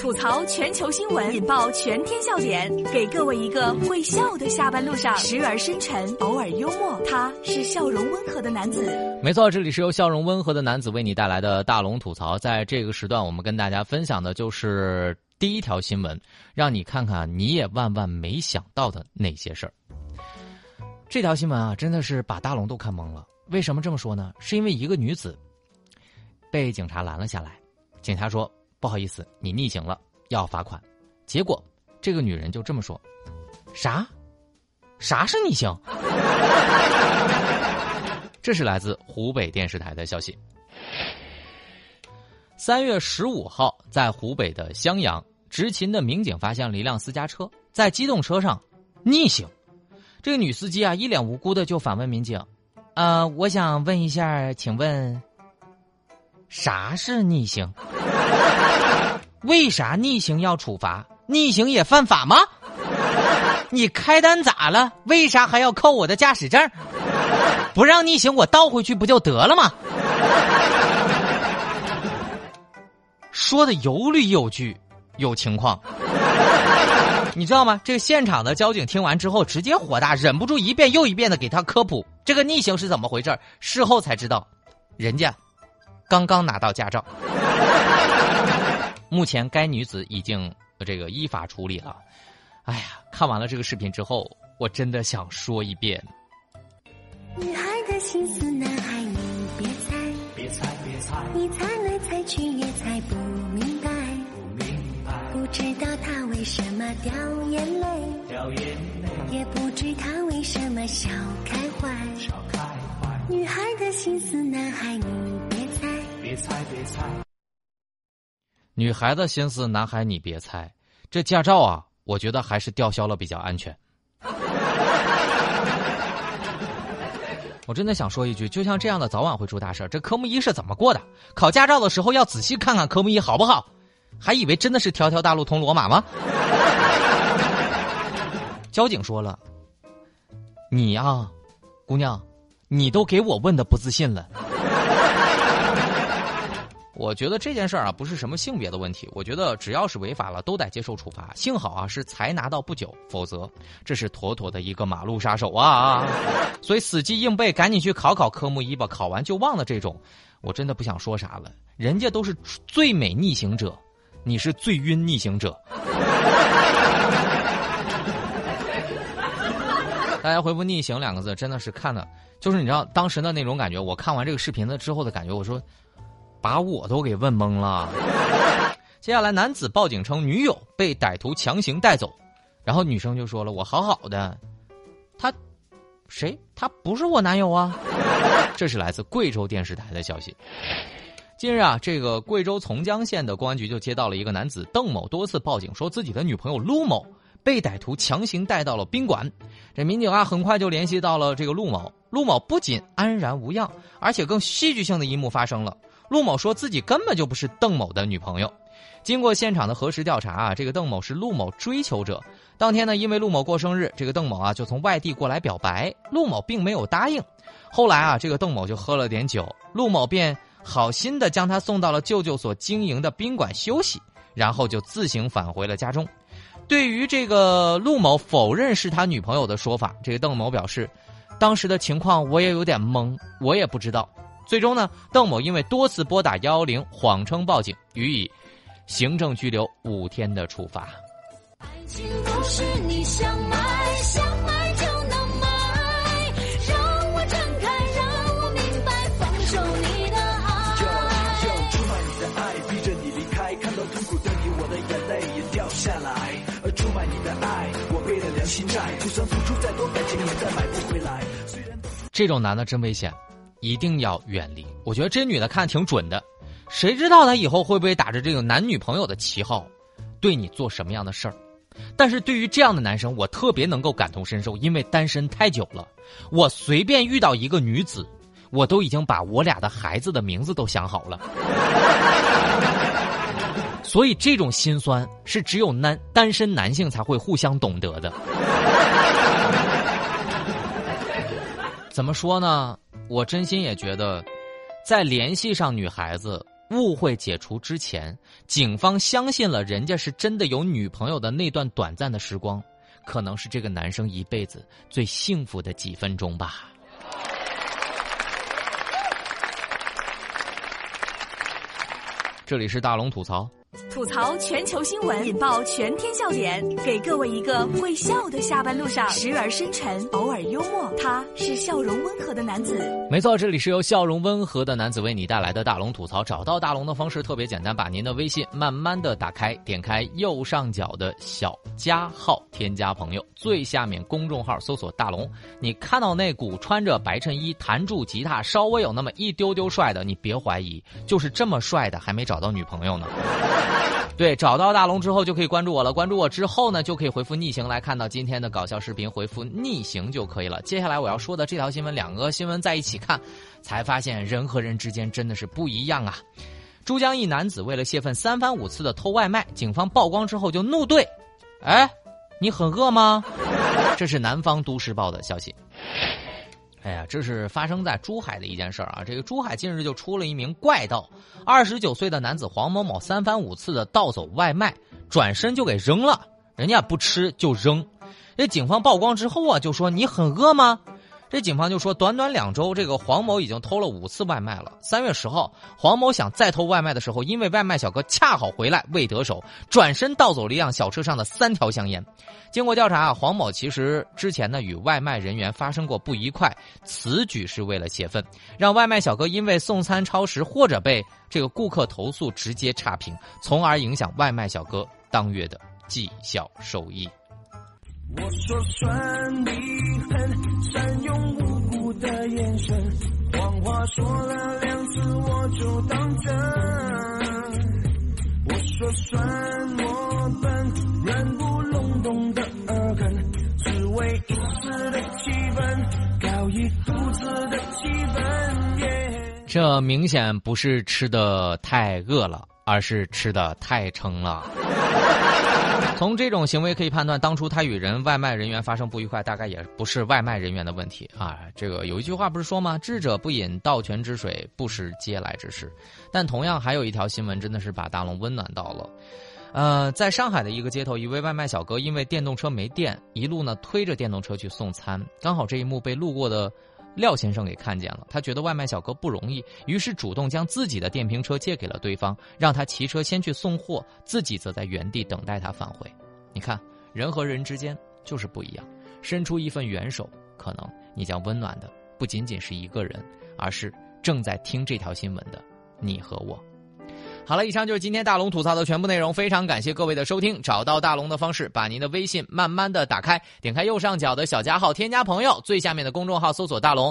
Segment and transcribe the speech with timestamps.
[0.00, 6.98] 吐槽全球新闻，引爆全天笑点，给各位一个会笑的下班路上，时而深沉，偶尔幽默。
[7.04, 8.82] 他是笑容温和的男子。
[9.22, 12.38] 没错，这里是由笑容温和的男子为你带来的大龙吐槽。
[12.38, 16.18] 在这个时段，我们跟大家分享的就是第一条新闻，
[16.54, 19.72] 让你看看你也万万没想到的那些事儿。
[21.10, 23.26] 这条新闻啊，真的是把大龙都看懵了。
[23.50, 24.32] 为什么这么说呢？
[24.40, 25.38] 是因为一个女子
[26.50, 27.60] 被警察拦了下来，
[28.00, 28.50] 警察说。
[28.80, 30.00] 不好意思，你逆行了，
[30.30, 30.82] 要罚款。
[31.26, 31.62] 结果
[32.00, 32.98] 这个女人就这么说
[33.74, 34.06] ：“啥？
[34.98, 35.76] 啥是逆行？”
[38.42, 40.36] 这是来自湖北电视台的消息。
[42.56, 48.58] 三月十五号，在湖北的襄阳，执勤的民警发现了一辆私家车在机动车上
[49.02, 49.46] 逆行。
[50.22, 52.42] 这个女司机啊，一脸无辜的就反问民警
[52.96, 55.22] ：“呃，我想问一下，请问
[56.48, 57.70] 啥是逆行？”
[59.42, 61.06] 为啥逆行要处罚？
[61.26, 62.36] 逆行也犯法吗？
[63.70, 64.92] 你开单咋了？
[65.04, 66.70] 为啥还要扣我的驾驶证？
[67.72, 69.72] 不让逆行，我倒回去不就得了吗？
[73.30, 74.76] 说的有理有据，
[75.18, 75.80] 有情况。
[77.34, 77.80] 你知道吗？
[77.84, 84.44] 这个现场的交警听完之后直接火大，忍不住一遍又一遍的给他科普这个逆行是怎么回事事后才知道，
[84.96, 85.32] 人家
[86.08, 87.04] 刚刚拿到驾照。
[89.08, 90.52] 目前该女子已经
[90.86, 91.96] 这个依法处理了。
[92.64, 96.02] 哎呀，看完了这个视频之后，我真的想说一遍。
[97.36, 99.16] 女孩的心思，男孩你
[99.58, 99.96] 别猜，
[100.36, 103.14] 别猜别猜，你猜来猜去也猜不
[103.54, 103.90] 明白，
[104.34, 107.12] 不明白，不知道他为什么掉
[107.48, 107.86] 眼泪，
[108.28, 108.58] 掉眼
[109.02, 111.08] 泪，也不知他为什么笑
[111.44, 113.20] 开怀，笑开怀。
[113.28, 115.88] 女孩的心思，男孩你别猜，
[116.20, 117.29] 别猜别猜。
[118.80, 120.72] 女孩子心思，男孩你别猜。
[121.10, 123.76] 这驾照啊，我觉得还是吊销了比较安全。
[127.66, 131.02] 我真的想说一句，就像这样的早晚会出大事这科目一是怎么过的？
[131.34, 133.66] 考驾照的时候要仔细看看科目一好不好？
[134.18, 136.02] 还以为真的是条条大路通罗马吗？
[138.72, 139.38] 交警说了，
[140.70, 141.28] 你呀，
[141.84, 142.18] 姑娘，
[142.68, 144.26] 你都给我问的不自信了。
[147.00, 149.08] 我觉得这件事儿啊，不是什么性别的问题。
[149.12, 151.32] 我觉得只要是违法了，都得接受处罚。
[151.34, 153.50] 幸好啊，是才拿到不久，否则
[153.86, 156.06] 这是妥妥的一个马路杀手啊！
[156.60, 158.86] 所以死记硬背，赶紧去考考科目一吧。
[158.86, 159.98] 考完就忘了这种，
[160.42, 161.50] 我真的不想说啥了。
[161.78, 163.74] 人家都是最美逆行者，
[164.22, 165.58] 你是最晕逆行者。
[170.22, 172.06] 大家回复“逆行”两个字，真的是看的，
[172.40, 173.78] 就是你知道当时的那种感觉。
[173.78, 175.58] 我看完这个视频了之后的感觉，我说。
[176.40, 177.88] 把我都给问懵了。
[179.00, 182.12] 接下来，男子报警称女友被歹徒强行带走，
[182.62, 184.36] 然后女生就说了：“我好好的，
[185.16, 185.32] 他
[186.08, 186.38] 谁？
[186.54, 187.78] 他不是我男友啊！”
[188.56, 190.36] 这是来自贵州电视台的消息。
[191.38, 197.06] 近日啊，这个贵州从江县的公安局就接到了一个男子邓某多次报警，说自己的女朋友陆某
[197.42, 199.26] 被歹徒强行带到了宾馆。
[199.74, 201.90] 这民警啊，很快就联系到了这个陆某。
[202.10, 205.74] 陆某不仅安然无恙，而且更戏剧性的一幕发生了。
[206.10, 208.52] 陆某说自己根本就不是邓某的女朋友。
[209.02, 212.20] 经过现场的核实调查啊，这个邓某是陆某追求者。
[212.58, 217.22] 当天呢，因为陆某过生日，这个邓某啊就从外地过来表白，陆某并没有答应。
[217.72, 223.98] 后来啊，这个邓某就喝了点酒，陆某便好心的将他送到了舅舅所经营的宾馆休息，
[224.34, 226.06] 然后就自行返回了家中。
[226.68, 230.88] 对于这个陆某否认是他女朋友的说法，这个邓某表示，
[231.38, 234.06] 当时的情况我也有点懵，我也不知道。
[234.50, 238.28] 最终呢，邓某因为多次拨打幺幺零，谎称报警，予以
[238.88, 240.88] 行政拘留五天的处罚。
[241.58, 245.46] 爱情不是你想买想买就能买，
[246.66, 248.02] 让我睁开，让
[248.42, 248.90] 我明白，
[249.20, 250.74] 放手你的爱。
[250.74, 250.82] 就
[251.46, 256.10] 就出卖你的爱，逼着你离开，看到痛苦的你，我的眼泪也掉下来。
[256.64, 261.22] 而出卖你的爱，我背了良心债，就算付出再多感情，也再买不回来。
[261.46, 261.78] 虽然
[262.10, 263.14] 这种男的真危险。
[263.60, 264.66] 一定要远离。
[264.84, 266.22] 我觉得这女的看挺准的，
[266.68, 269.66] 谁知道她以后会不会打着这个男女朋友的旗号，
[270.20, 271.34] 对你做什么样的事儿？
[271.96, 275.86] 但是对于这样的男生，我特别能够感同身受，因为单身太久了，
[276.30, 278.06] 我随便遇到一个女子，
[278.50, 281.20] 我都已经把我俩的孩子的名字都想好了。
[283.82, 288.12] 所以这种心酸是只有男单身男性才会互相懂得的。
[291.90, 292.76] 怎么说呢？
[293.10, 294.24] 我真心也觉得，
[294.86, 298.16] 在联系上女孩子，误会解除之前，
[298.46, 302.62] 警方相信了人家是真的有女朋友的那段短暂的时光，
[303.04, 306.70] 可能是这个男生一辈子最幸福的几分钟吧。
[312.46, 313.50] 这里是大龙吐槽。
[313.94, 320.92] 吐槽全球新闻，引爆全天笑点，给各位一个会笑的下班路上，时而深沉，偶尔幽默。
[320.98, 322.80] 他是笑容温和的男子。
[323.08, 326.24] 没错，这里是由笑容温和的男子为你带来的大龙吐槽。
[326.24, 335.30] 找到大龙的方式特别简单，把您的微信慢慢的打开，点开右上角的小加号，添加朋友，最下面公众号搜索大龙。
[335.60, 343.06] 你看到那股穿着白衬衣、弹住吉他、稍微有那么一丢丢帅的，你别怀疑，就是这么帅的还没找到女朋友呢。
[344.16, 345.92] 对，找到大龙之后就可以关注我了。
[345.92, 350.60] 关注我之后呢，就可以回复逆行来看到今天的搞笑视频，回复逆行就可以了。
[350.62, 353.18] 接下来我要说的这条新闻，两个新闻在一起看，
[353.62, 356.18] 才发现人和人之间真的是不一样啊。
[356.84, 361.06] 珠江一男子为了泄愤，三番五次的偷外卖，警方曝光之后就怒怼
[361.64, 361.88] ：“哎，
[362.40, 363.24] 你很饿吗？”
[363.96, 365.54] 这是南方都市报的消息。
[366.82, 369.04] 哎呀，这是发生在珠海的一件事儿啊！
[369.04, 371.08] 这个珠海近日就出了一名怪盗，
[371.44, 374.74] 二十九岁的男子黄某某三番五次的盗走外卖，
[375.10, 377.86] 转身就给扔了，人家不吃就扔。
[378.36, 380.80] 这警方曝光之后啊，就说你很饿吗？
[381.30, 384.72] 这警方就说，短短两周，这个黄某已经偷了五次外卖了。
[384.82, 392.04] 三月十号，黄某想再偷外卖的时候，因为外卖小哥恰好回来未得手，转身盗走了一辆小车上的三条香烟。
[392.50, 398.24] 经过调查，黄某其实之前呢与外卖人员发生过不愉快，此举是为了泄愤，
[398.58, 407.08] 让外卖小哥因为送餐超时或者被这个顾客投诉直接差评，从而影响外卖小哥当月的绩效收益。
[408.16, 409.52] 我说算你
[410.10, 410.99] 狠，算
[412.00, 412.92] 的眼神，
[413.32, 416.34] 谎话说了两次我就当真。
[418.46, 419.22] 我说算
[419.78, 420.50] 我笨，
[421.04, 425.60] 软不隆咚的耳根，只为一时的气氛，
[426.20, 428.20] 搞一肚子的气氛。
[429.46, 434.44] 这明显不是吃的太饿了，而是吃的太撑了。
[435.98, 441.40] 从这种行为可以判断，当初他与人外卖人员发生不愉快，大概也不是外卖人员的问题啊。
[441.56, 442.78] 这个有一句话不是说吗？
[442.78, 445.70] 智者不饮盗泉之水，不食嗟来之食。
[446.12, 448.88] 但同样还有一条新闻，真的是把大龙温暖到了。
[449.52, 456.50] 呃，在上海的一个街头，一位外卖小哥因为电动车没电，一路呢推着电动车去送餐，刚好这一幕被路过的。
[456.94, 465.90] 廖先生给看见了，他觉得外卖小哥不容易，于是主动将自己的电瓶车借给了对方，让他骑车先去送货，自己则在原地等待他返回。
[466.32, 466.60] 你看，
[466.92, 468.64] 人和人之间就是不一样，
[469.02, 473.02] 伸出一份援手，可能你将温暖的不仅仅是一个人，
[473.36, 473.72] 而是
[474.02, 475.42] 正在听这条新闻的
[475.78, 476.42] 你和我。
[477.26, 479.14] 好了，以上就是今天大龙吐槽的全部内容。
[479.14, 480.42] 非常感谢各位的收听。
[480.42, 486.88] 找到大龙的方式，把您的微信慢慢的打开，点开右上角的小加号，添加朋友，最下面的公众号搜索大龙。